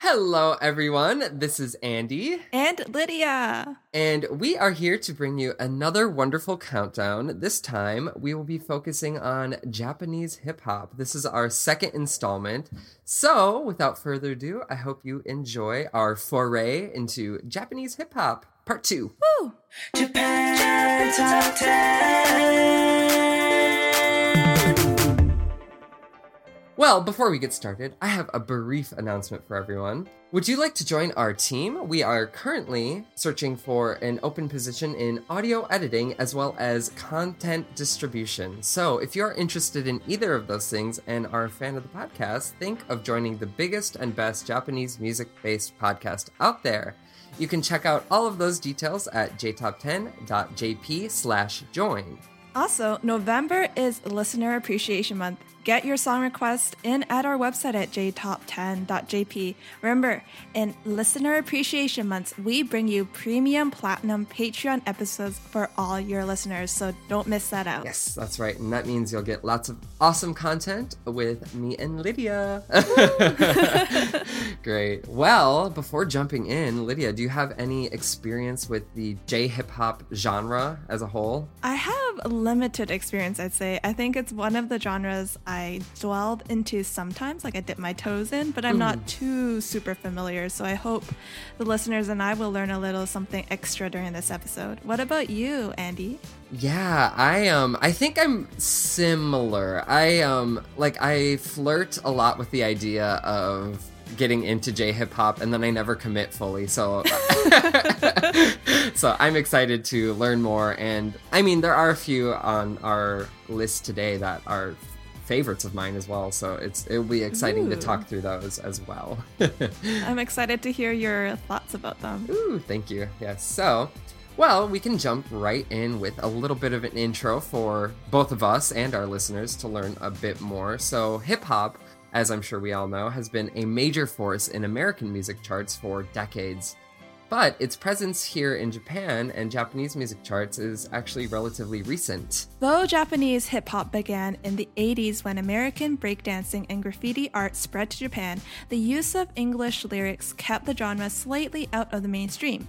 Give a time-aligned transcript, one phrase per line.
[0.00, 1.38] Hello, everyone.
[1.38, 2.42] This is Andy.
[2.52, 3.78] And Lydia.
[3.94, 7.40] And we are here to bring you another wonderful countdown.
[7.40, 10.98] This time, we will be focusing on Japanese hip hop.
[10.98, 12.70] This is our second installment.
[13.04, 18.84] So, without further ado, I hope you enjoy our foray into Japanese hip hop, part
[18.84, 19.14] two.
[19.40, 19.54] Woo!
[19.94, 23.45] Japan Top 10.
[26.78, 30.10] Well, before we get started, I have a brief announcement for everyone.
[30.32, 31.88] Would you like to join our team?
[31.88, 37.74] We are currently searching for an open position in audio editing as well as content
[37.76, 38.62] distribution.
[38.62, 41.88] So, if you're interested in either of those things and are a fan of the
[41.88, 46.94] podcast, think of joining the biggest and best Japanese music based podcast out there.
[47.38, 52.18] You can check out all of those details at jtop10.jp slash join.
[52.56, 55.38] Also, November is Listener Appreciation Month.
[55.62, 59.56] Get your song request in at our website at jtop10.jp.
[59.82, 60.22] Remember,
[60.54, 66.70] in Listener Appreciation Months, we bring you premium platinum Patreon episodes for all your listeners,
[66.70, 67.84] so don't miss that out.
[67.84, 68.56] Yes, that's right.
[68.58, 72.62] And that means you'll get lots of awesome content with me and Lydia.
[74.62, 75.06] Great.
[75.08, 80.04] Well, before jumping in, Lydia, do you have any experience with the J hip hop
[80.14, 81.48] genre as a whole?
[81.64, 83.80] I have limited experience, I'd say.
[83.84, 87.92] I think it's one of the genres I dwelled into sometimes, like I dip my
[87.92, 90.48] toes in, but I'm not too super familiar.
[90.48, 91.04] So I hope
[91.58, 94.78] the listeners and I will learn a little something extra during this episode.
[94.82, 96.18] What about you, Andy?
[96.52, 99.84] Yeah, I um I think I'm similar.
[99.86, 103.84] I um like I flirt a lot with the idea of
[104.16, 106.66] getting into J hip hop and then I never commit fully.
[106.66, 107.02] So
[108.94, 113.28] So I'm excited to learn more and I mean there are a few on our
[113.48, 114.74] list today that are
[115.26, 116.30] favorites of mine as well.
[116.30, 119.18] So it's it'll be exciting to talk through those as well.
[119.84, 122.26] I'm excited to hear your thoughts about them.
[122.30, 123.08] Ooh, thank you.
[123.20, 123.44] Yes.
[123.44, 123.90] So,
[124.36, 128.30] well, we can jump right in with a little bit of an intro for both
[128.32, 130.78] of us and our listeners to learn a bit more.
[130.78, 131.78] So, hip hop,
[132.12, 135.76] as I'm sure we all know, has been a major force in American music charts
[135.76, 136.76] for decades.
[137.28, 142.46] But its presence here in Japan and Japanese music charts is actually relatively recent.
[142.60, 147.90] Though Japanese hip hop began in the 80s when American breakdancing and graffiti art spread
[147.90, 152.68] to Japan, the use of English lyrics kept the genre slightly out of the mainstream.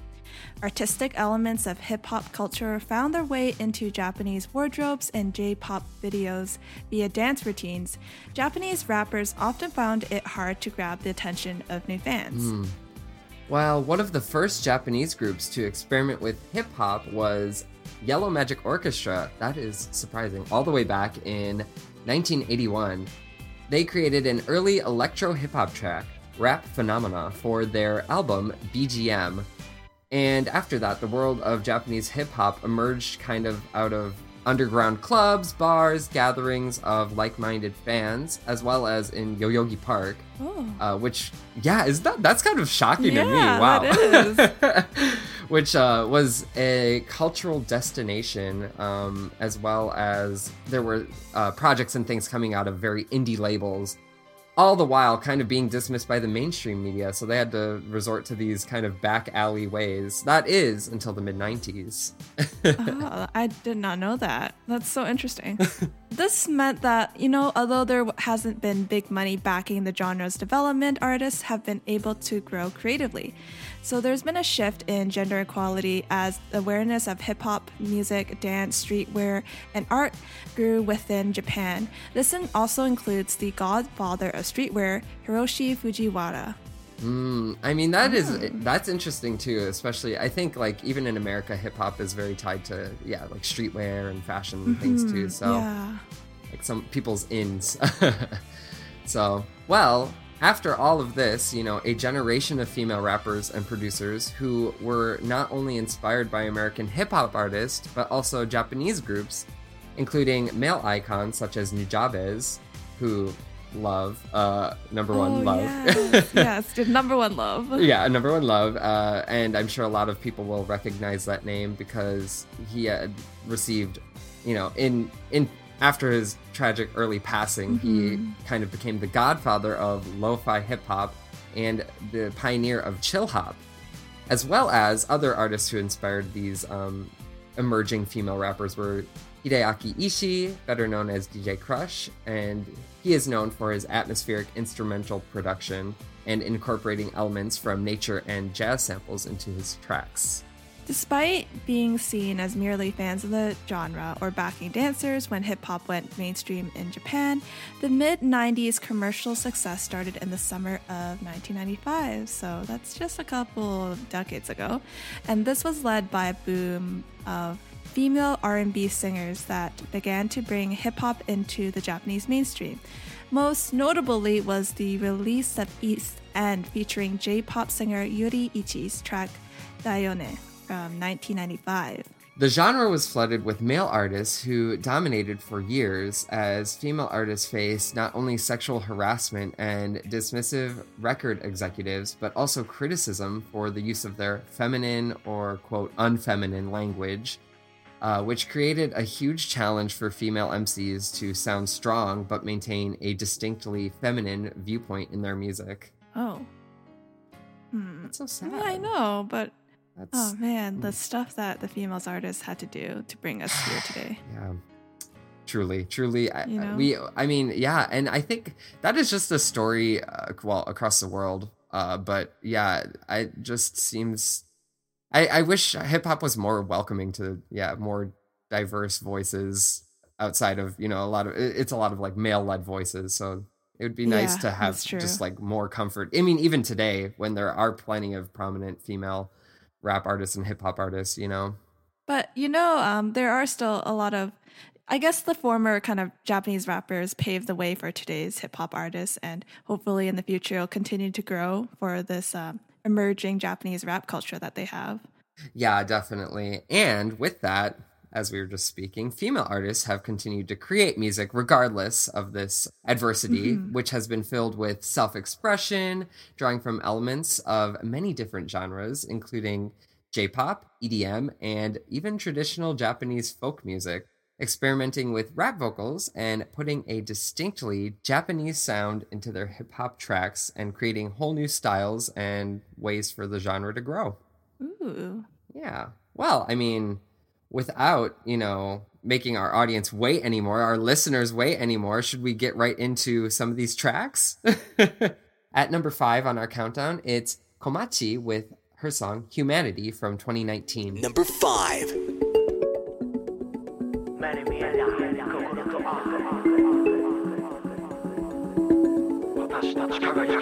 [0.64, 5.84] Artistic elements of hip hop culture found their way into Japanese wardrobes and J pop
[6.02, 6.58] videos
[6.90, 7.98] via dance routines.
[8.34, 12.44] Japanese rappers often found it hard to grab the attention of new fans.
[12.44, 12.66] Hmm.
[13.50, 17.66] While one of the first Japanese groups to experiment with hip hop was
[18.06, 21.60] Yellow Magic Orchestra, that is surprising, all the way back in
[22.06, 23.08] 1981,
[23.70, 26.06] they created an early electro hip hop track,
[26.38, 29.44] Rap Phenomena, for their album BGM.
[30.12, 34.16] And after that, the world of Japanese hip hop emerged kind of out of
[34.46, 40.16] underground clubs, bars, gatherings of like minded fans, as well as in Yoyogi Park.
[40.40, 40.74] Oh.
[40.80, 41.32] Uh, which,
[41.62, 43.32] yeah, is that that's kind of shocking to me.
[43.32, 44.88] Wow, that
[45.50, 52.08] which uh, was a cultural destination, um, as well as there were uh, projects and
[52.08, 53.98] things coming out of very indie labels.
[54.58, 57.14] All the while kind of being dismissed by the mainstream media.
[57.14, 60.24] So they had to resort to these kind of back alley ways.
[60.24, 62.14] That is until the mid 90s.
[62.66, 64.56] oh, I did not know that.
[64.68, 65.60] That's so interesting.
[66.10, 70.98] this meant that, you know, although there hasn't been big money backing the genre's development,
[71.02, 73.36] artists have been able to grow creatively.
[73.88, 78.84] So there's been a shift in gender equality as awareness of hip hop, music, dance,
[78.84, 79.44] streetwear,
[79.74, 80.14] and art
[80.58, 81.88] grew within Japan.
[82.14, 86.54] This also includes the godfather of streetwear, Hiroshi Fujiwara.
[87.00, 89.60] Mm, I mean that is that's interesting too.
[89.70, 93.44] Especially, I think like even in America, hip hop is very tied to yeah, like
[93.44, 95.30] streetwear and fashion and things too.
[95.30, 95.98] So Yeah.
[96.52, 97.78] like some people's ins.
[99.06, 104.30] so well, after all of this, you know, a generation of female rappers and producers
[104.30, 109.46] who were not only inspired by American hip hop artists but also Japanese groups,
[109.98, 112.60] including male icons such as Nujabes,
[113.00, 113.34] who
[113.76, 115.60] love uh number one oh, love.
[115.62, 117.82] Yes, yes, the number one love.
[117.82, 121.46] yeah, number one love, uh, and I'm sure a lot of people will recognize that
[121.46, 123.14] name because he had
[123.46, 124.00] received,
[124.46, 125.50] you know, in in
[125.82, 131.14] after his tragic early passing, he kind of became the godfather of lo-fi hip hop
[131.56, 133.56] and the pioneer of chill hop,
[134.30, 137.10] as well as other artists who inspired these um,
[137.58, 139.06] emerging female rappers were
[139.46, 142.66] Hideaki Ishii, better known as DJ Krush, and
[143.04, 145.96] he is known for his atmospheric instrumental production
[146.26, 150.44] and incorporating elements from nature and jazz samples into his tracks.
[150.88, 155.86] Despite being seen as merely fans of the genre or backing dancers when hip hop
[155.90, 157.42] went mainstream in Japan,
[157.82, 163.26] the mid 90s commercial success started in the summer of 1995, so that's just a
[163.26, 164.80] couple of decades ago.
[165.28, 170.72] And this was led by a boom of female R&B singers that began to bring
[170.72, 172.80] hip hop into the Japanese mainstream.
[173.30, 179.30] Most notably was the release of East End featuring J-pop singer Yuri Ichii's track
[179.84, 180.38] Dayone
[180.68, 182.04] from 1995.
[182.40, 187.96] The genre was flooded with male artists who dominated for years as female artists faced
[187.96, 194.18] not only sexual harassment and dismissive record executives, but also criticism for the use of
[194.18, 197.40] their feminine or, quote, unfeminine language,
[198.04, 203.16] uh, which created a huge challenge for female MCs to sound strong but maintain a
[203.16, 205.92] distinctly feminine viewpoint in their music.
[206.16, 206.46] Oh.
[207.72, 208.04] Hmm.
[208.04, 208.52] That's so sad.
[208.52, 209.52] Yeah, I know, but
[209.98, 213.54] That's, oh man, the stuff that the females artists had to do to bring us
[213.68, 214.20] here today.
[214.34, 214.54] Yeah.
[215.48, 216.76] Truly, truly, I, You know?
[216.76, 216.98] we.
[217.16, 221.08] I mean, yeah, and I think that is just a story, uh, well, across the
[221.08, 221.50] world.
[221.72, 224.44] Uh, but yeah, I just seems.
[225.12, 228.12] I I wish hip hop was more welcoming to yeah more
[228.52, 229.84] diverse voices
[230.20, 233.16] outside of you know a lot of it's a lot of like male led voices.
[233.16, 233.46] So
[233.80, 236.14] it would be nice Yeah, to have just like more comfort.
[236.18, 239.32] I mean, even today when there are plenty of prominent female
[239.88, 241.56] rap artists and hip hop artists, you know.
[242.06, 244.32] But you know, um, there are still a lot of,
[244.88, 248.76] I guess, the former kind of Japanese rappers paved the way for today's hip hop
[248.76, 253.84] artists, and hopefully in the future it'll continue to grow for this um, emerging Japanese
[253.84, 255.00] rap culture that they have.
[255.54, 256.62] Yeah, definitely.
[256.70, 257.80] And with that,
[258.14, 262.68] as we were just speaking, female artists have continued to create music regardless of this
[262.86, 263.74] adversity, mm-hmm.
[263.74, 269.72] which has been filled with self expression, drawing from elements of many different genres, including
[270.12, 274.06] J pop, EDM, and even traditional Japanese folk music,
[274.40, 280.52] experimenting with rap vocals and putting a distinctly Japanese sound into their hip hop tracks
[280.56, 284.18] and creating whole new styles and ways for the genre to grow.
[284.62, 285.26] Ooh.
[285.54, 285.88] Yeah.
[286.14, 287.00] Well, I mean,
[287.50, 292.56] without, you know, making our audience wait anymore, our listeners wait anymore, should we get
[292.56, 294.38] right into some of these tracks?
[295.54, 300.96] At number five on our countdown, it's COMA-CHI with her song Humanity from 2019.
[300.96, 301.92] Number five.
[310.18, 310.38] 目に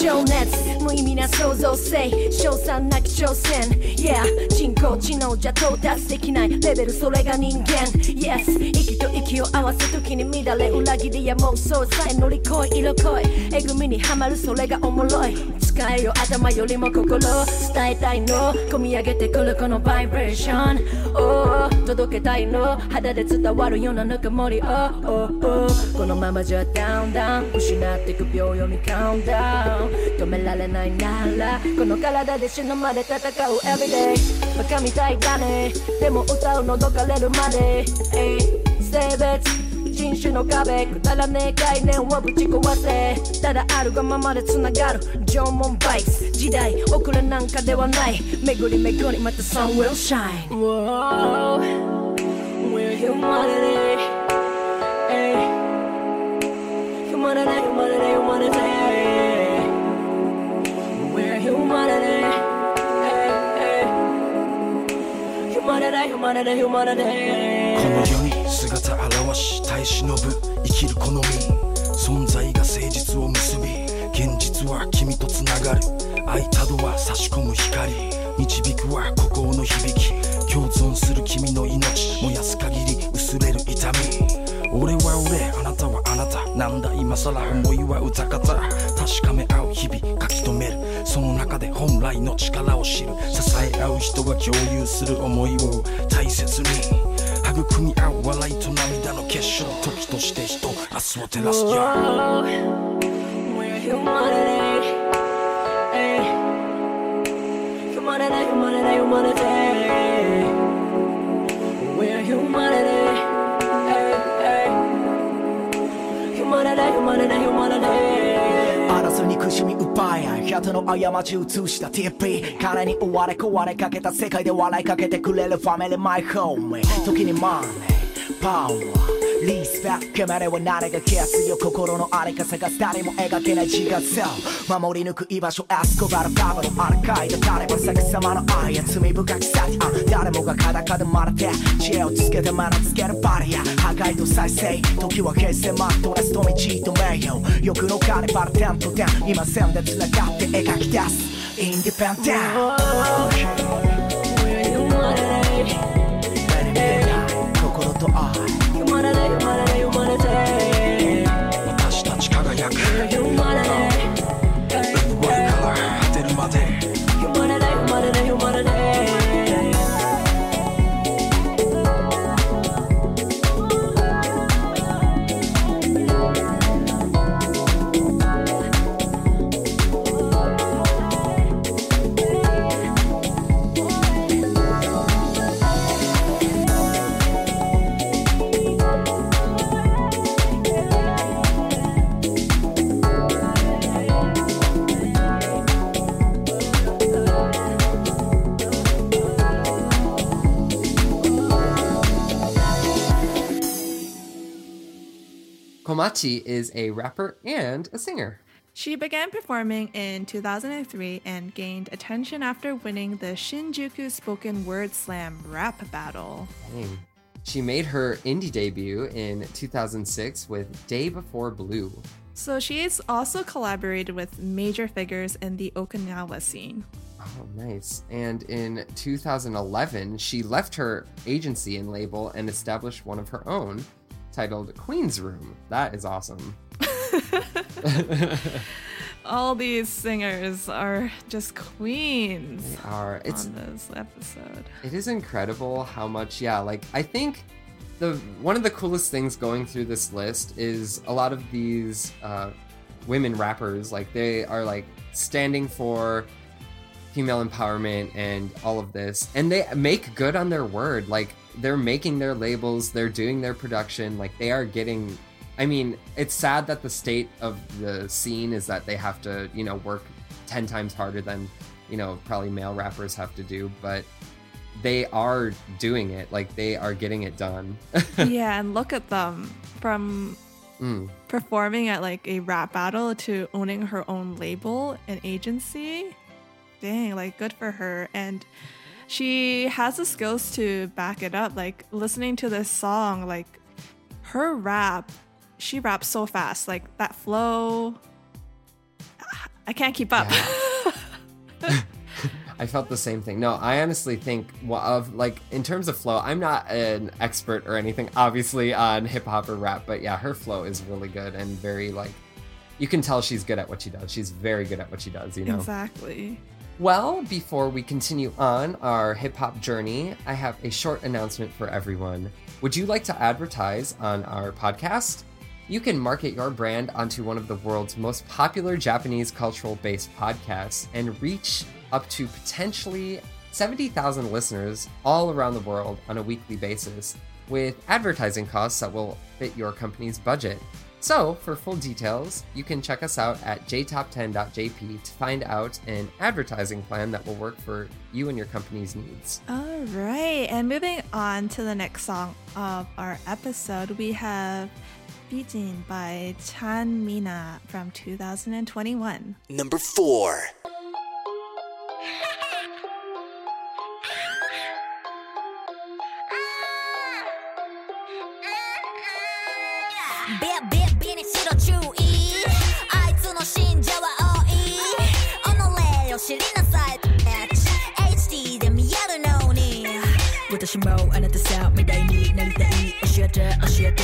[0.00, 0.82] 情熱。
[0.82, 2.32] 無意味な創造性。
[2.32, 3.60] 賞賛なき挑戦。
[3.98, 6.90] Yeah 人工知能じゃ到達できないレベル。
[6.90, 7.74] それが人間。
[7.98, 13.22] Yes 息と息を合わせ時に乱れ裏切りや妄想さえ乗り越え色恋。
[13.54, 15.36] えぐみにはまるそれがおもろい。
[15.60, 17.18] 使えよ頭よりも心。
[17.18, 18.54] 伝えたいの。
[18.70, 20.80] 込み上げてくるこのバイブレーション
[21.14, 22.78] Oh 届けたいの。
[22.88, 24.66] 肌で伝わるようなぬくもり Oh
[25.02, 27.52] oh oh このままじゃダウンダウン。
[27.52, 33.20] 失っていく秒読みカウンダウン止められないならこの体で死ぬまで戦う。
[33.64, 35.72] Everyday バカみたいだね。
[36.00, 38.38] でも歌うのどかれるまで、性
[39.16, 39.59] 別
[40.00, 51.58] 人種の壁くだらねえ概念をぶち壊せただあるがままで繋がる縄文バイス時代遅れなんかではない巡り巡りまた sun will shine Whoa,
[52.72, 54.00] we're humanity
[55.10, 55.34] hey.
[57.10, 58.56] Humanity, humanity, humanity
[61.12, 62.24] We're humanity
[63.04, 63.20] hey,
[63.60, 63.84] hey.
[65.52, 67.49] Humanity, humanity, humanity
[67.90, 70.20] の世に姿現し耐え忍ぶ
[70.64, 71.20] 生きる好み
[71.94, 75.80] 存在が誠実を結び現実は君とつながる。
[76.26, 77.92] 開いたドア差し込む光。
[78.38, 80.10] 導くは心の響き
[80.52, 84.70] 共存する君の命燃やす限り薄れる痛み。
[84.72, 86.46] 俺は俺あなたはあなた。
[86.54, 91.06] なんだ今更思いは歌方確かめ合う日々書き留める。
[91.06, 93.14] その中で本来の力を知る。
[93.32, 93.40] 支
[93.74, 96.68] え合う人が共有する思いを大切に。
[97.50, 99.64] 育み合う笑いと涙の結晶。
[99.82, 102.42] 時として人明日を照らす Whoa,
[103.58, 104.49] We're
[120.40, 141.48] 奪い合い人の過ち映した TP 彼に追われ壊れかけた世界で笑いかけてくれるファミリーマイホーム時にマネーパワーリスペクトまでは何が消すよ心のありか探す誰も描けない自画像守り抜く居場所エスコバルバブのアルカイダ誰も逆さまの愛や罪深きさあ誰もが裸でまれて
[141.80, 146.46] 知恵をつけて学びつけるバリア破壊と再生時は平成マットレスと道
[146.84, 152.40] と名誉欲のカーニバルテントテン今線で繋がって描き出すインディペンデン
[157.62, 158.49] 心と愛
[206.00, 208.40] COMA-CHI is a rapper and a singer.
[208.72, 215.38] She began performing in 2003 and gained attention after winning the Shinjuku Spoken Word Slam
[215.46, 216.48] rap battle.
[216.72, 216.98] Dang.
[217.42, 221.92] She made her indie debut in 2006 with Day Before Blue.
[222.32, 226.82] So she's also collaborated with major figures in the Okinawa scene.
[227.20, 228.04] Oh, nice.
[228.08, 233.84] And in 2011, she left her agency and label and established one of her own
[234.32, 235.56] titled Queen's Room.
[235.68, 236.56] That is awesome.
[239.24, 243.20] All these singers are just queens They are.
[243.24, 244.64] It's on this episode.
[244.82, 247.44] it is incredible how much yeah like i think
[247.98, 252.12] the one of the coolest things going through this list is a lot of these
[252.22, 252.50] uh,
[253.06, 256.24] women rappers like they are like standing for
[257.12, 261.76] female empowerment and all of this and they make good on their word like they're
[261.76, 265.16] making their labels they're doing their production like they are getting
[265.58, 269.48] i mean it's sad that the state of the scene is that they have to
[269.54, 270.04] you know work
[270.46, 271.48] 10 times harder than
[271.88, 274.04] you know probably male rappers have to do but
[274.82, 277.76] they are doing it like they are getting it done
[278.18, 280.36] yeah, and look at them from
[280.80, 281.10] Mm.
[281.28, 286.16] performing at like a rap battle to owning her own label and agency.
[286.80, 288.08] Dang, like good for her.
[288.14, 288.46] And
[289.10, 291.56] she has the skills to back it up.
[291.56, 293.58] Like listening to this song, like
[294.22, 295.10] her rap,
[295.58, 296.68] she raps so fast.
[296.68, 297.96] Like that flow,
[299.66, 300.28] I can't keep up.
[302.60, 303.40] I felt the same thing.
[303.40, 307.66] No, I honestly think well, of like in terms of flow, I'm not an expert
[307.66, 311.34] or anything, obviously on hip hop or rap, but yeah, her flow is really good
[311.34, 312.12] and very like
[312.78, 314.12] you can tell she's good at what she does.
[314.12, 315.56] She's very good at what she does, you know.
[315.56, 316.38] Exactly.
[316.80, 321.68] Well, before we continue on our hip hop journey, I have a short announcement for
[321.68, 322.32] everyone.
[322.62, 325.24] Would you like to advertise on our podcast?
[325.70, 330.12] you can market your brand onto one of the world's most popular Japanese cultural based
[330.16, 333.20] podcasts and reach up to potentially
[333.52, 337.16] 70,000 listeners all around the world on a weekly basis
[337.48, 340.58] with advertising costs that will fit your company's budget.
[341.00, 346.10] So, for full details, you can check us out at jtop10.jp to find out an
[346.20, 349.40] advertising plan that will work for you and your company's needs.
[349.48, 354.68] All right, and moving on to the next song of our episode, we have
[355.30, 359.36] Bijin by Chanmina from 2021.
[359.48, 360.42] Number 4.
[380.80, 383.94] talking about أنا تساء مدعيني نلتقي أشياء أشياء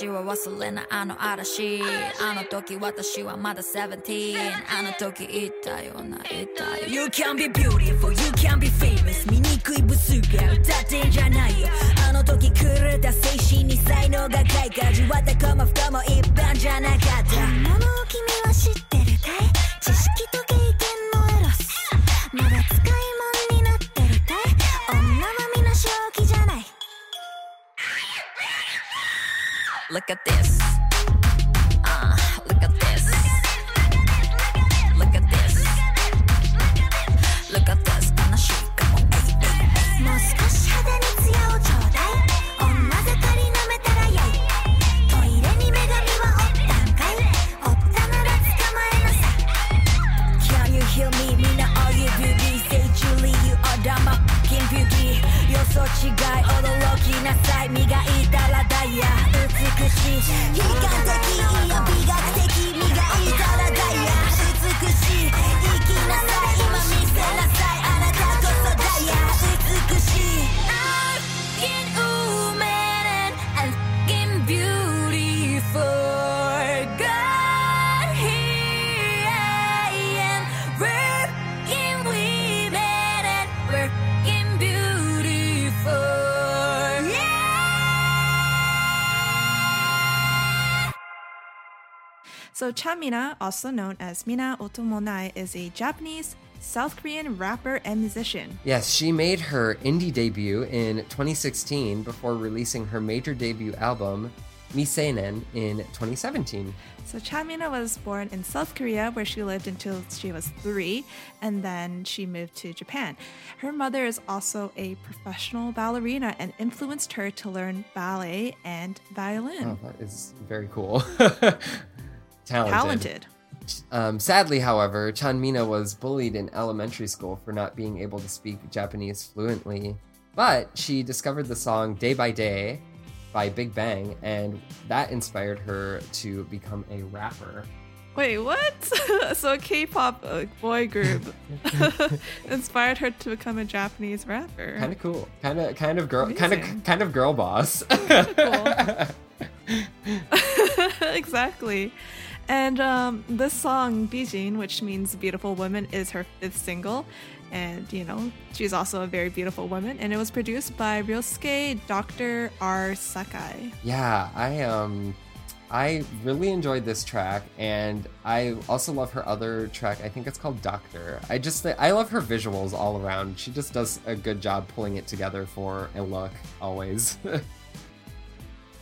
[0.00, 1.82] 私は忘れないあの嵐。
[1.82, 4.40] あの時私はまだ17
[4.78, 6.86] あの時言ったよな言ったよ。
[6.88, 11.68] You can be beautiful, you can be famous 醜いブスが歌ってんじゃないよ。
[12.08, 14.88] あの時狂った精神に才能が開花。
[14.88, 16.98] 味わったかも不可も一般じゃない
[93.00, 98.58] Chanmina, also known as Mina Otomonai, is a Japanese South Korean rapper and musician.
[98.64, 104.30] Yes, she made her indie debut in 2016 before releasing her major debut album,
[104.74, 106.74] Miseinen, in 2017.
[107.10, 111.04] So Chanmina was born in South Korea, where she lived until she was three,
[111.42, 113.16] and then she moved to Japan.
[113.58, 119.76] Her mother is also a professional ballerina and influenced her to learn ballet and violin.
[119.82, 121.02] Oh, that is very cool.
[122.50, 122.72] Talented.
[122.72, 123.26] Talented.
[123.92, 128.58] Um, sadly, however, Chanmina was bullied in elementary school for not being able to speak
[128.70, 129.96] Japanese fluently.
[130.34, 132.80] But she discovered the song Day by Day
[133.32, 137.64] by Big Bang, and that inspired her to become a rapper.
[138.16, 138.74] Wait, what?
[139.34, 141.32] so a K-pop uh, boy group
[142.48, 144.76] inspired her to become a Japanese rapper.
[144.78, 145.28] Kind of cool.
[145.42, 147.84] Kind of, kind of girl, kind of, kind of girl boss.
[151.00, 151.92] exactly.
[152.50, 157.06] And um, this song, Bijin, which means beautiful woman, is her fifth single.
[157.52, 160.00] And, you know, she's also a very beautiful woman.
[160.00, 162.50] And it was produced by Ryosuke Dr.
[162.60, 162.96] R.
[162.96, 163.72] Sakai.
[163.84, 165.14] Yeah, I um
[165.70, 170.02] I really enjoyed this track and I also love her other track.
[170.02, 171.20] I think it's called Doctor.
[171.28, 173.38] I just I love her visuals all around.
[173.38, 177.16] She just does a good job pulling it together for a look always.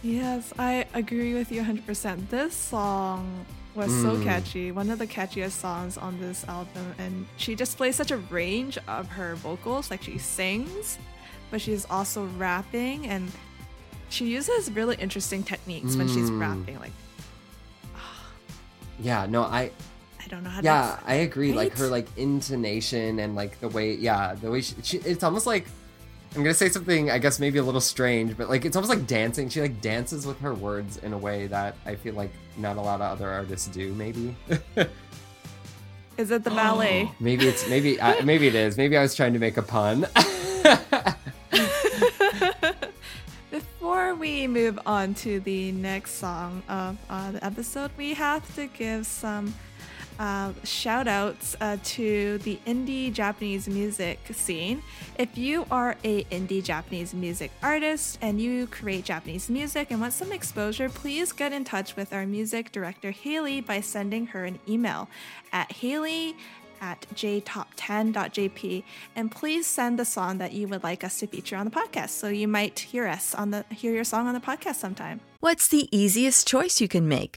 [0.02, 2.28] Yes, I agree with you 100%.
[2.28, 3.44] This song
[3.78, 4.22] was so Mm.
[4.24, 8.76] catchy, one of the catchiest songs on this album, and she displays such a range
[8.88, 9.90] of her vocals.
[9.90, 10.98] Like she sings,
[11.50, 13.30] but she's also rapping, and
[14.10, 16.40] she uses really interesting techniques when she's Mm.
[16.40, 16.78] rapping.
[16.80, 16.92] Like,
[19.00, 19.70] yeah, no, I
[20.20, 20.88] I don't know how Yeah, to.
[20.88, 21.52] Yeah, I agree.
[21.52, 25.46] Like her like intonation and like the way, yeah, the way she, she it's almost
[25.46, 25.66] like
[26.36, 29.06] I'm gonna say something I guess maybe a little strange, but like it's almost like
[29.06, 29.48] dancing.
[29.48, 32.80] She like dances with her words in a way that I feel like not a
[32.80, 33.94] lot of other artists do.
[33.94, 34.36] Maybe,
[36.18, 37.10] Is it the ballet?
[37.20, 38.76] maybe it's maybe uh, maybe it is.
[38.76, 40.06] Maybe I was trying to make a pun.
[43.50, 48.66] Before we move on to the next song of uh, the episode, we have to
[48.66, 49.54] give some
[50.18, 54.82] uh, shout outs uh, to the indie Japanese music scene.
[55.18, 60.12] If you are a indie Japanese music artist and you create Japanese music and want
[60.12, 64.58] some exposure, please get in touch with our music director Haley by sending her an
[64.68, 65.08] email
[65.52, 66.36] at Haley
[66.80, 68.84] at jtop10.jp
[69.16, 72.10] and please send the song that you would like us to feature on the podcast
[72.10, 75.68] so you might hear us on the hear your song on the podcast sometime What's
[75.68, 77.36] the easiest choice you can make?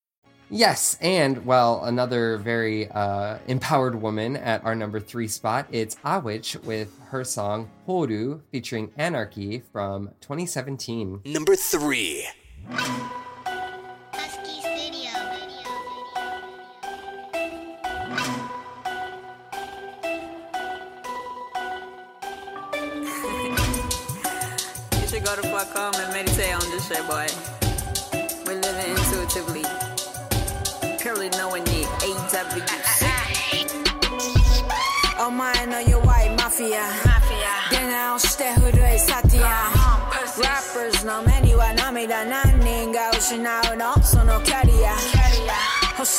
[0.53, 5.65] Yes, and well, another very uh, empowered woman at our number three spot.
[5.71, 11.21] It's Awich with her song Horu featuring Anarchy from 2017.
[11.23, 12.27] Number three.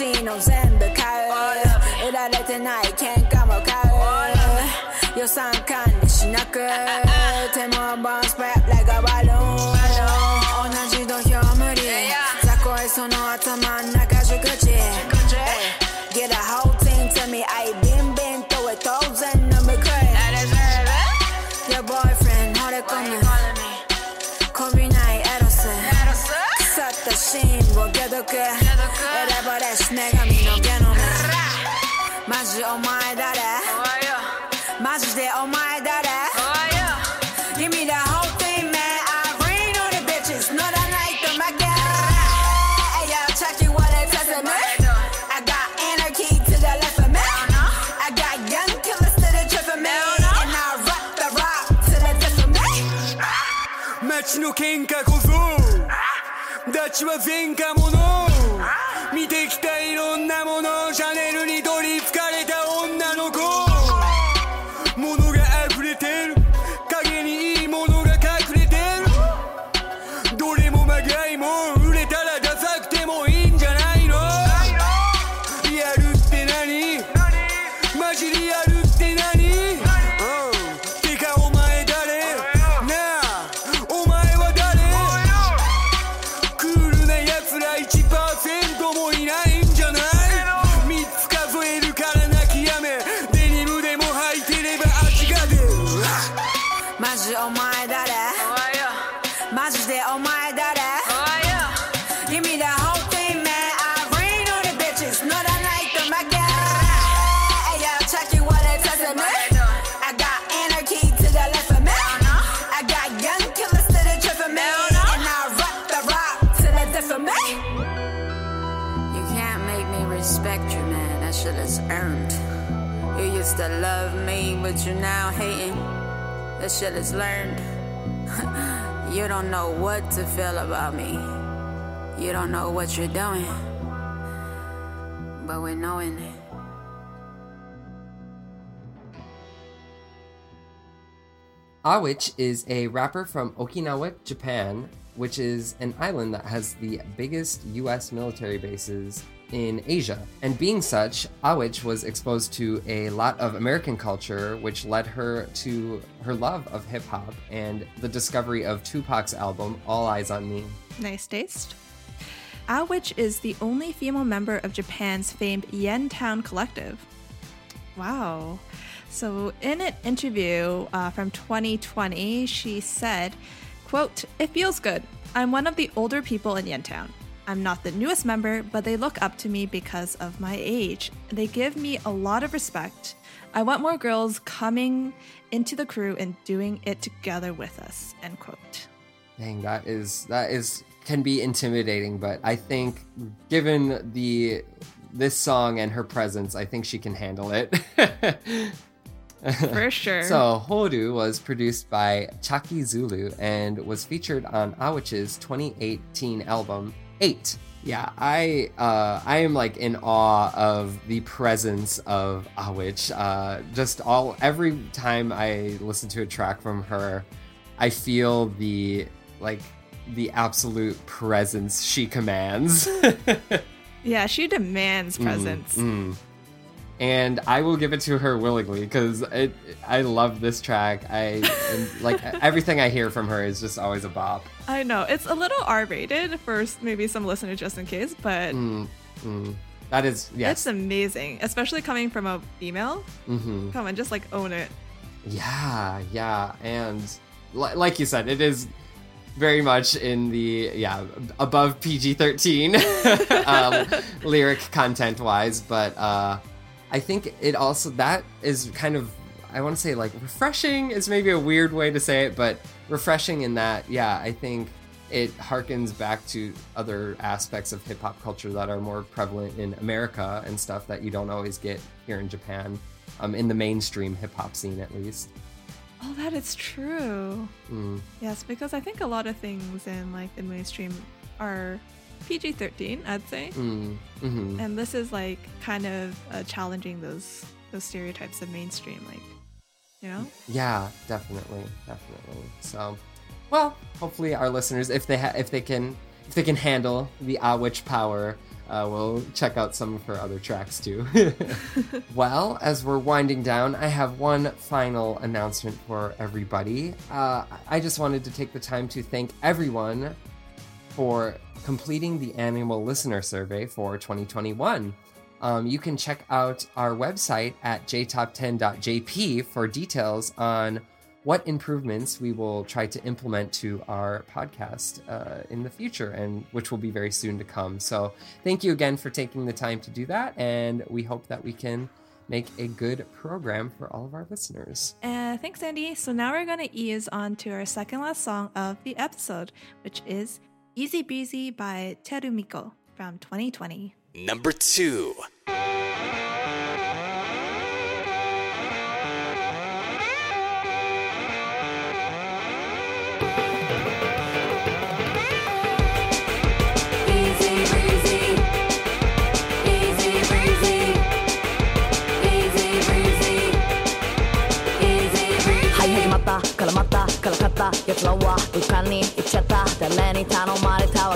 [0.02, 2.08] しいの全部買う。
[2.08, 3.72] 売られてない喧嘩も買
[5.16, 5.18] う。
[5.18, 6.58] 予算管理しなく
[7.54, 9.56] てもボンスペップ like a balloon
[10.64, 11.82] 同じ土俵無理
[12.42, 14.01] 雑魚いその頭な
[54.42, 55.28] の喧嘩こそ
[56.72, 58.26] ダチは前科者
[59.14, 60.92] 見てきたいろんなもの。
[60.92, 62.41] シャネルに取りつかれ
[123.54, 125.74] to love me, but you now hating.
[126.60, 127.58] This shit is learned.
[129.14, 131.12] you don't know what to feel about me.
[132.22, 133.46] You don't know what you're doing.
[135.46, 136.34] But we're knowing it.
[141.84, 147.64] Awich is a rapper from Okinawa, Japan, which is an island that has the biggest
[147.66, 150.18] US military bases in Asia.
[150.42, 155.46] And being such, Awich was exposed to a lot of American culture, which led her
[155.54, 160.48] to her love of hip hop and the discovery of Tupac's album, All Eyes on
[160.50, 160.64] Me.
[160.98, 161.74] Nice taste.
[162.68, 166.98] Awich is the only female member of Japan's famed Yentown Collective.
[167.96, 168.58] Wow.
[169.10, 173.36] So, in an interview uh, from 2020, she said,
[173.86, 175.02] quote, It feels good.
[175.34, 177.10] I'm one of the older people in Yentown.
[177.46, 181.10] I'm not the newest member, but they look up to me because of my age.
[181.28, 183.16] They give me a lot of respect.
[183.54, 185.12] I want more girls coming
[185.50, 188.14] into the crew and doing it together with us.
[188.22, 188.86] End quote.
[189.38, 193.04] Dang, that is that is can be intimidating, but I think
[193.48, 194.62] given the
[195.12, 197.76] this song and her presence, I think she can handle it.
[199.70, 200.22] For sure.
[200.22, 207.56] So Horu was produced by Chaki Zulu and was featured on Awich's 2018 album Eight.
[207.84, 213.10] Yeah, I uh, I am like in awe of the presence of Awich.
[213.14, 217.24] Uh, just all every time I listen to a track from her,
[217.78, 219.06] I feel the
[219.40, 219.60] like
[220.14, 222.88] the absolute presence she commands.
[224.04, 225.76] Yeah, she demands presence.
[225.76, 226.16] Mm.
[227.02, 229.24] And I will give it to her willingly because.
[229.84, 231.02] I love this track.
[231.10, 231.42] I
[232.00, 234.46] like everything I hear from her is just always a bop.
[234.68, 235.02] I know.
[235.02, 238.86] It's a little R rated for maybe some listeners just in case, but Mm,
[239.24, 239.54] mm.
[239.90, 240.52] That is yes.
[240.52, 243.04] it's amazing, especially coming from a female.
[243.26, 244.70] hmm Come on, just like own it.
[245.26, 247.02] Yeah, yeah, and
[247.52, 248.68] li- like you said, it is
[249.36, 251.04] very much in the yeah
[251.40, 252.76] above PG thirteen
[253.46, 253.86] um,
[254.24, 256.38] lyric content wise, but uh,
[256.92, 259.10] I think it also that is kind of
[259.52, 262.58] I want to say like refreshing is maybe a weird way to say it, but
[262.88, 264.68] refreshing in that yeah I think
[265.10, 269.74] it harkens back to other aspects of hip hop culture that are more prevalent in
[269.74, 272.78] America and stuff that you don't always get here in Japan,
[273.20, 275.28] um, in the mainstream hip hop scene at least.
[276.02, 277.46] Oh, that is true.
[277.70, 278.00] Mm.
[278.20, 280.92] Yes, because I think a lot of things in like the mainstream
[281.38, 281.78] are
[282.22, 283.96] PG thirteen, I'd say, Mm.
[284.20, 289.20] hmm and this is like kind of uh, challenging those those stereotypes of mainstream, like
[290.00, 290.26] you know.
[290.48, 292.42] Yeah, definitely, definitely.
[292.60, 292.96] So,
[293.50, 295.96] well, hopefully our listeners, if they ha- if they can
[296.28, 298.36] if they can handle the Ah Witch power,
[298.70, 301.06] uh, will check out some of her other tracks too.
[302.14, 306.94] well, as we're winding down, I have one final announcement for everybody.
[307.10, 310.14] Uh, I just wanted to take the time to thank everyone
[310.94, 314.94] for completing the annual listener survey for 2021.
[315.40, 320.80] Um, you can check out our website at jtop10.jp for details on
[321.24, 326.44] what improvements we will try to implement to our podcast uh, in the future, and
[326.50, 327.78] which will be very soon to come.
[327.78, 331.44] So, thank you again for taking the time to do that, and we hope that
[331.44, 331.88] we can
[332.28, 334.96] make a good program for all of our listeners.
[335.02, 335.94] Uh, thanks, Andy.
[335.94, 339.52] So now we're gonna ease on to our second last song of the episode,
[339.82, 340.40] which is
[340.74, 343.94] "Easy Breezy" by chelmico from 2020.
[344.14, 345.14] Number two.
[368.52, 369.64] 浮かに行っちゃった。
[369.96, 371.11] 誰に頼まれたわ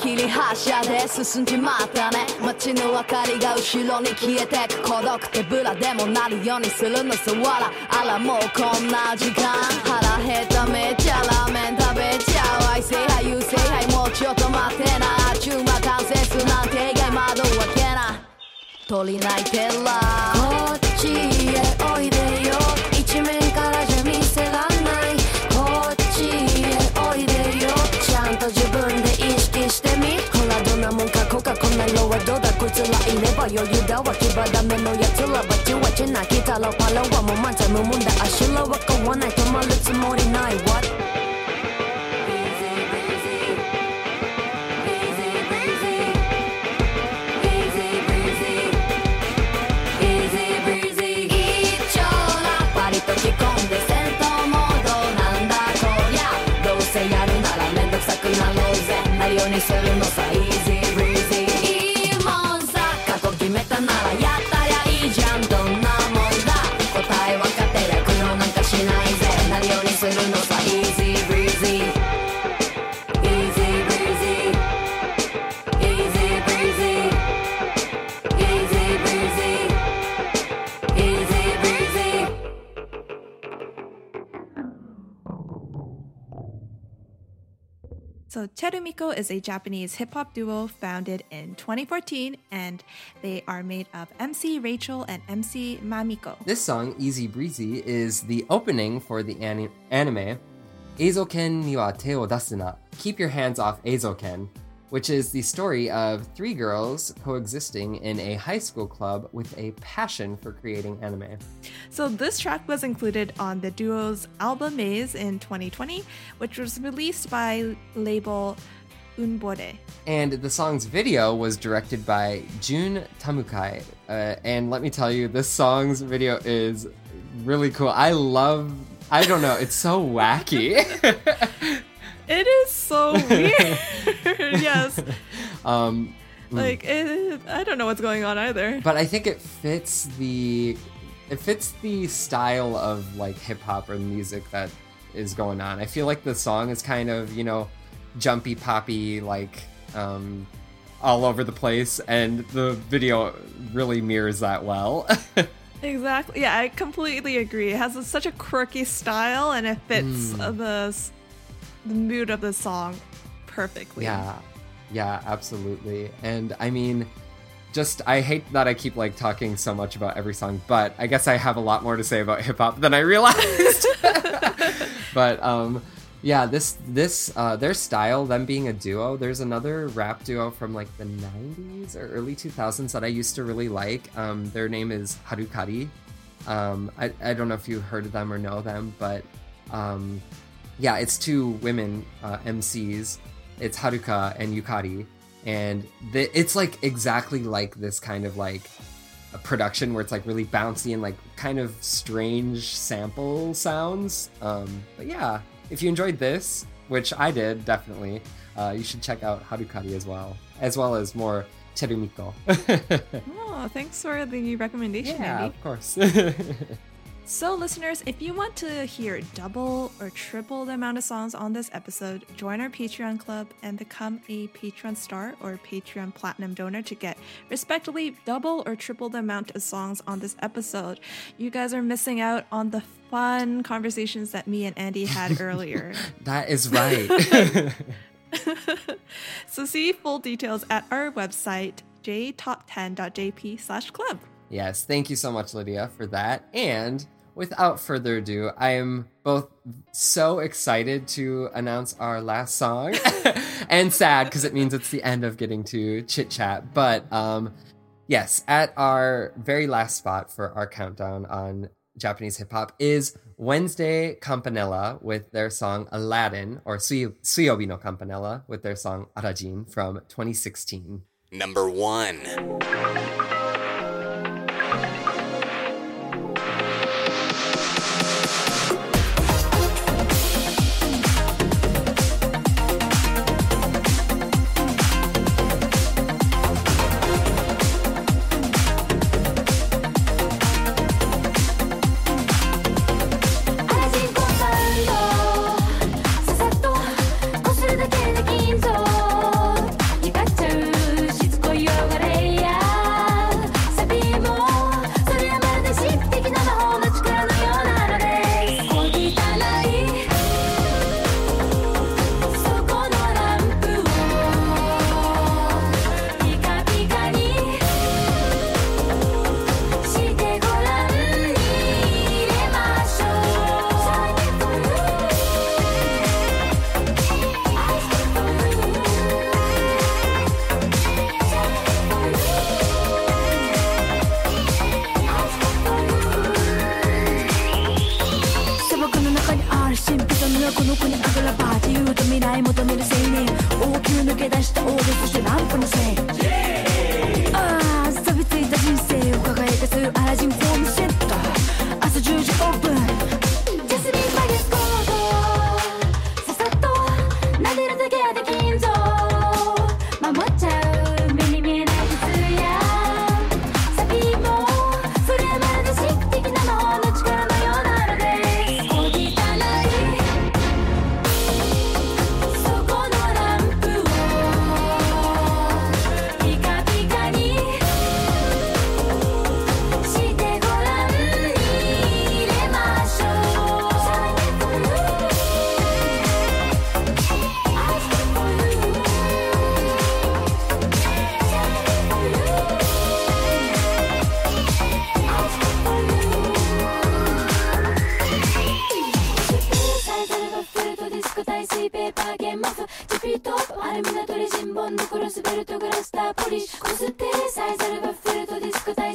[0.00, 7.30] 切り発車で進んじまったね街の明かりが後ろに消えてく孤独手ぶらでもなるようにするのさ。
[7.32, 9.52] わらあらもうこんな時間
[9.84, 15.30] 腹減っためっちゃラーメン食べちゃう愛せはい優勢はいもうちょっと待ってな。
[15.30, 18.20] あちゅうま完成するなんて以外窓開けな。
[18.88, 20.59] 鳥泣いてら
[33.49, 40.85] いれば余裕だわ牙ダメのやつらバチバチなきたらパラはもう満載無問だ足らは買わない止まるつもりない What?
[42.29, 42.85] Easy
[50.63, 52.05] breezy 一丁
[88.40, 92.82] So chelmico is a Japanese hip hop duo founded in 2014, and
[93.20, 96.42] they are made of MC Rachel and MC Mamiko.
[96.46, 100.38] This song, Easy Breezy, is the opening for the ani- anime
[100.98, 102.76] Eizoken ni wa te o dasu na.
[102.98, 104.48] Keep your hands off Eizoken,
[104.90, 109.70] which is the story of three girls coexisting in a high school club with a
[109.80, 111.38] passion for creating anime.
[111.88, 116.04] So this track was included on the duo's album Maze in 2020,
[116.38, 118.56] which was released by label
[119.18, 119.76] unBORDE.
[120.06, 123.82] And the song's video was directed by Jun Tamukai.
[124.08, 126.88] Uh, and let me tell you, this song's video is
[127.44, 127.88] really cool.
[127.88, 128.72] I love,
[129.10, 130.74] I don't know, it's so wacky.
[132.30, 133.78] It is so weird.
[134.62, 135.00] yes.
[135.64, 136.14] um,
[136.50, 138.80] Like, it, I don't know what's going on either.
[138.84, 140.76] but I think it fits the
[141.28, 144.70] it fits the style of like hip hop or music that
[145.14, 145.78] is going on.
[145.78, 147.68] I feel like the song is kind of, you know,
[148.18, 149.62] jumpy poppy like
[149.94, 150.46] um
[151.02, 153.34] all over the place and the video
[153.72, 155.08] really mirrors that well.
[155.82, 156.42] Exactly.
[156.42, 157.70] Yeah, I completely agree.
[157.72, 160.58] It has a, such a quirky style and it fits Mm.
[160.58, 160.94] the,
[161.86, 162.96] the mood of the song
[163.46, 164.04] perfectly.
[164.04, 164.38] Yeah,
[164.92, 166.10] yeah, absolutely.
[166.22, 167.06] And I mean,
[167.72, 171.06] just I hate that I keep like talking so much about every song, but I
[171.06, 173.86] guess I have a lot more to say about hip hop than I realized.
[175.14, 175.82] but um,
[176.22, 179.16] yeah, this this uh, their style, them being a duo.
[179.16, 183.44] There's another rap duo from like the '90s or early 2000s that I used to
[183.44, 184.16] really like.
[184.18, 185.88] Um, their name is Halcali.
[186.46, 189.24] Um, I I don't know if you heard of them or know them, but
[189.70, 190.20] um,
[190.80, 193.18] yeah, it's two women uh, MCs.
[193.60, 195.06] It's Haruka and Yukari,
[195.44, 198.62] and the, it's like exactly like this kind of like
[199.34, 204.30] a production where it's like really bouncy and like kind of strange sample sounds.
[204.40, 208.22] Um, but yeah, if you enjoyed this, which I did definitely,
[208.56, 211.44] uh, you should check out Halcali as well, as well as more
[211.76, 212.32] chelmico.
[213.62, 215.54] Oh, thanks for the recommendation, yeah, Andy.
[215.54, 215.98] of course.
[217.30, 221.52] So, listeners, if you want to hear double or triple the amount of songs on
[221.52, 226.82] this episode, join our Patreon club and become a Patreon star or Patreon platinum donor
[226.82, 227.16] to get
[227.48, 230.98] respectively double or triple the amount of songs on this episode.
[231.38, 235.94] You guys are missing out on the fun conversations that me and Andy had earlier.
[236.22, 237.72] that is right.
[239.46, 244.18] so, see full details at our website, jtop10.jp slash club.
[244.48, 246.48] Yes, thank you so much, Lydia, for that.
[246.52, 249.48] And without further ado, I am both
[249.92, 252.94] so excited to announce our last song
[253.68, 256.72] and sad because it means it's the end of getting to chit chat.
[256.74, 257.54] But um,
[258.06, 264.14] yes, at our very last spot for our countdown on Japanese hip hop is Wednesday
[264.20, 270.00] Campanella with their song Aladdin, or Suyo- Suyobi no Campanella with their song Arajin from
[270.08, 271.02] 2016.
[271.32, 272.20] Number one.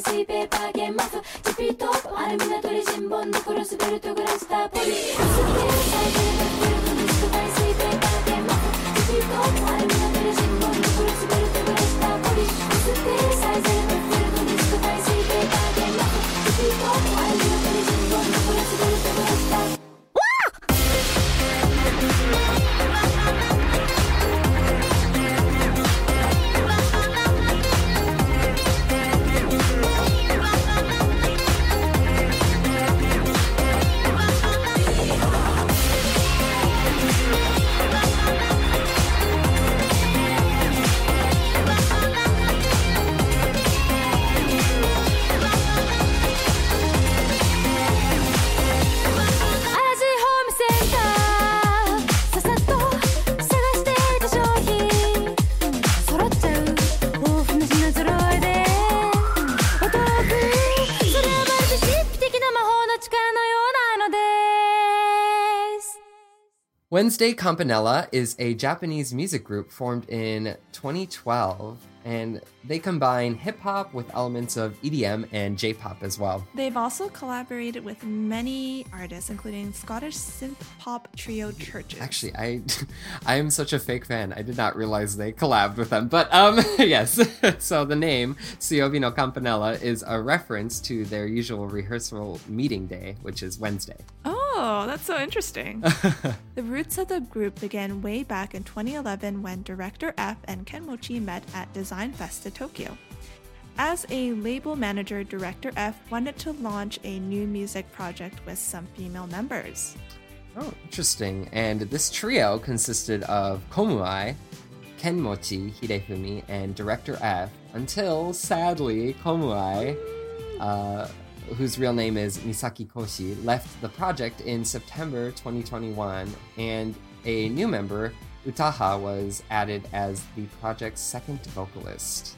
[0.01, 5.74] とディスコ耐水ペーパーゲンマフジピートップアルミナトリジンボンドクロスベルトグラスターポリ
[67.05, 73.93] Wednesday Campanella is a Japanese music group formed in 2012, and they combine hip hop
[73.93, 76.47] with elements of EDM and J pop as well.
[76.55, 82.01] They've also collaborated with many artists, including Scottish synth pop trio CHVRCHES.
[82.01, 82.61] Actually, I
[83.27, 84.33] I am such a fake fan.
[84.33, 86.07] I did not realize they collabed with them.
[86.07, 87.19] But um yes.
[87.59, 93.15] so the name Siobi no Campanella is a reference to their usual rehearsal meeting day,
[93.21, 93.97] which is Wednesday.
[94.25, 94.34] Oh,
[94.85, 95.81] that's so interesting.
[96.55, 101.21] the roots of the group began way back in 2011 when Director F and Kenmochi
[101.21, 102.97] met at Design Festa Tokyo.
[103.77, 108.85] As a label manager, Director F wanted to launch a new music project with some
[108.95, 109.95] female members.
[110.57, 111.49] Oh, interesting.
[111.51, 114.35] And this trio consisted of Komuai,
[114.97, 119.97] Kenmochi Hidefumi, and Director F until, sadly, Komuai,
[120.61, 121.07] uh,
[121.57, 127.67] whose real name is Misaki Koshi, left the project in September 2021, and a new
[127.67, 128.13] member,
[128.45, 132.35] Utaha, was added as the project's second vocalist.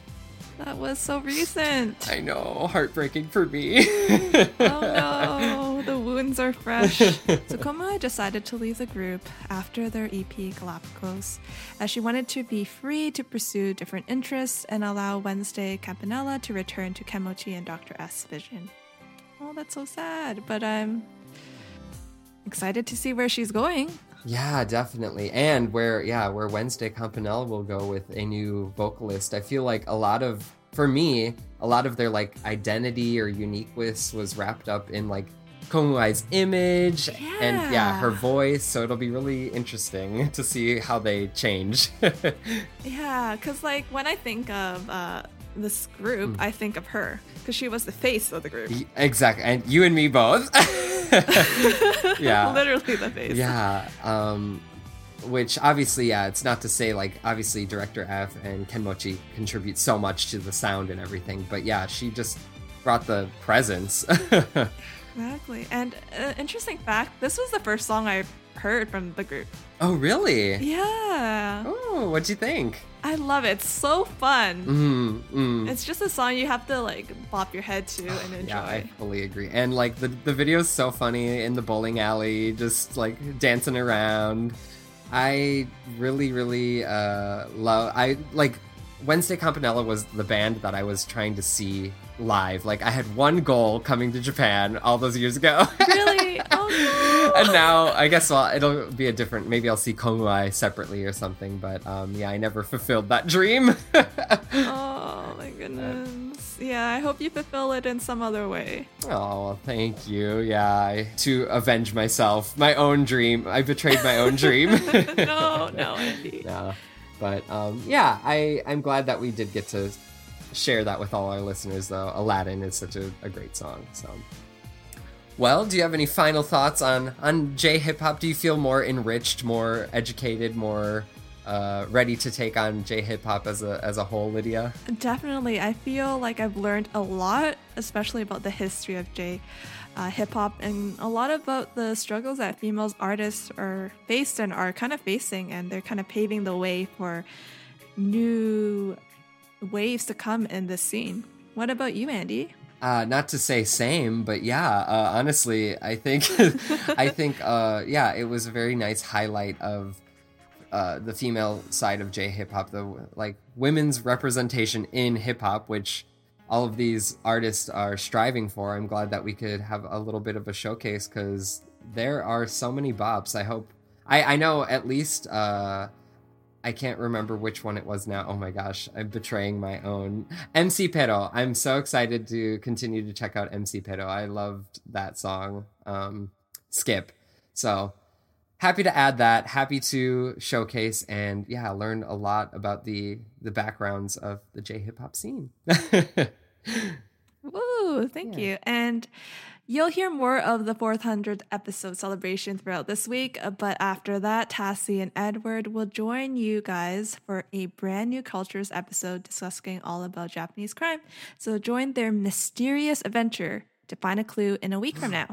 [0.57, 2.09] That was so recent.
[2.09, 3.85] I know, heartbreaking for me.
[3.87, 6.97] oh no, the wounds are fresh.
[6.97, 11.39] so Komai decided to leave the group after their EP Galapagos,
[11.79, 16.53] as she wanted to be free to pursue different interests and allow Wednesday Campanella to
[16.53, 17.95] return to Kenmochi and Dr.
[17.99, 18.71] S vision.
[19.39, 21.03] Oh, that's so sad, but I'm
[22.45, 23.91] excited to see where she's going.
[24.25, 25.31] Yeah, definitely.
[25.31, 29.33] And where yeah, where Wednesday Campanella will go with a new vocalist.
[29.33, 33.27] I feel like a lot of for me, a lot of their like identity or
[33.27, 35.27] uniqueness was wrapped up in like
[35.69, 38.63] Komuai's image and yeah, her voice.
[38.63, 41.89] So it'll be really interesting to see how they change.
[42.83, 45.23] Yeah, because like when I think of uh,
[45.61, 48.71] this group, I think of her because she was the face of the group.
[48.95, 49.43] exactly.
[49.43, 50.49] And you and me both.
[52.19, 52.51] yeah.
[52.53, 53.35] Literally the face.
[53.35, 53.89] Yeah.
[54.03, 54.61] Um,
[55.25, 59.97] which obviously, yeah, it's not to say like obviously director F and Kenmochi contribute so
[59.97, 62.37] much to the sound and everything, but yeah, she just
[62.83, 64.05] brought the presence.
[65.17, 65.65] Exactly.
[65.71, 69.47] And uh, interesting fact, this was the first song I heard from the group.
[69.81, 70.57] oh, really?
[70.57, 71.63] Yeah.
[71.65, 72.81] Oh, what'd you think?
[73.07, 73.51] I love it.
[73.51, 74.65] It's so fun.
[74.65, 75.69] Mm, mm.
[75.69, 78.47] It's just a song you have to like bop your head to and enjoy.
[78.49, 79.47] Yeah, I fully agree.
[79.47, 84.53] And like the the video's so funny in the bowling alley, just like dancing around.
[85.13, 88.59] I really, really uh love I like
[89.07, 92.65] Wednesday Campanella was the band that I was trying to see live.
[92.65, 95.65] Like I had one goal coming to Japan all those years ago.
[95.87, 96.41] Really?
[96.51, 96.67] Oh
[97.33, 97.41] no.
[97.41, 99.47] and now I guess well, it'll be a different.
[99.47, 101.57] Maybe I'll see Komuai separately or something.
[101.57, 103.75] But um, yeah, I never fulfilled that dream.
[103.93, 106.57] oh my goodness.
[106.59, 108.87] Yeah, I hope you fulfill it in some other way.
[109.05, 110.39] Oh, well, thank you.
[110.39, 113.47] Yeah, I, to avenge myself, my own dream.
[113.47, 114.69] I betrayed my own dream.
[115.17, 116.43] no, no, Andy.
[116.45, 116.73] no,
[117.19, 119.91] but um, yeah, I I'm glad that we did get to
[120.53, 121.87] share that with all our listeners.
[121.87, 123.85] Though Aladdin is such a, a great song.
[123.93, 124.09] So.
[125.37, 128.19] Well, do you have any final thoughts on on J hip hop?
[128.19, 131.05] Do you feel more enriched, more educated, more
[131.45, 134.73] uh, ready to take on J hip hop as a as a whole, Lydia?
[134.99, 135.59] Definitely.
[135.59, 139.39] I feel like I've learned a lot, especially about the history of J
[139.97, 144.53] uh, hip hop and a lot about the struggles that females artists are faced and
[144.53, 147.25] are kind of facing, and they're kind of paving the way for
[147.97, 148.95] new
[149.71, 151.23] waves to come in this scene.
[151.55, 152.53] What about you, Andy?
[152.79, 156.29] Uh, not to say same, but yeah, uh, honestly, I think,
[156.95, 159.99] I think, uh, yeah, it was a very nice highlight of
[160.71, 165.67] uh, the female side of J hip hop, the like women's representation in hip hop,
[165.67, 166.05] which
[166.49, 168.75] all of these artists are striving for.
[168.75, 172.47] I'm glad that we could have a little bit of a showcase because there are
[172.47, 173.35] so many bops.
[173.35, 173.71] I hope,
[174.05, 175.89] I, I know at least, uh,
[176.63, 178.25] I can't remember which one it was now.
[178.27, 180.25] Oh my gosh, I'm betraying my own.
[180.53, 181.29] MC Pero.
[181.31, 184.05] I'm so excited to continue to check out MC Pero.
[184.05, 185.65] I loved that song.
[185.85, 186.31] Um,
[186.69, 187.11] Skip.
[187.53, 187.93] So
[188.57, 189.47] happy to add that.
[189.47, 194.79] Happy to showcase and yeah, learn a lot about the the backgrounds of the J
[194.79, 195.49] hip hop scene.
[197.43, 198.07] Woo!
[198.07, 198.39] Thank Yeah.
[198.43, 198.57] you.
[198.63, 199.07] And
[199.65, 203.37] you'll hear more of the 400th episode celebration throughout this week.
[203.41, 208.21] uh, But after that, Tassie and Edward will join you guys for a brand new
[208.23, 210.99] cultures episode discussing all about Japanese crime.
[211.37, 215.27] So join their mysterious adventure to find a clue in a week from now.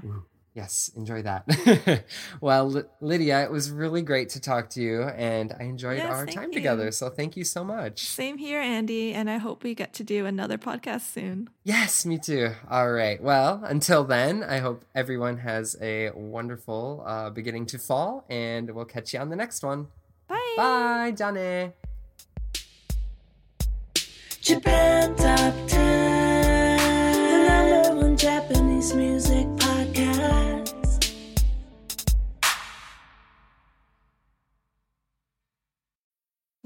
[0.55, 2.05] Yes, enjoy that.
[2.41, 6.27] well, Lydia, it was really great to talk to you and I enjoyed Yes, our
[6.27, 6.55] time you.
[6.55, 6.91] together.
[6.93, 8.05] So thank you so much.
[8.07, 11.51] Same here, Andy, and I hope we get to do another podcast soon.
[11.65, 12.53] Yes, me too.
[12.71, 13.21] All right.
[13.23, 18.85] Well, until then, I hope everyone has a wonderful uh, beginning to fall, and we'll
[18.85, 19.89] catch you on the next one.
[20.29, 20.55] Bye.
[20.57, 21.73] Bye, Johnny.
[24.41, 29.47] Japan Top 10, the number one Japanese music
[30.25, 30.54] podcast.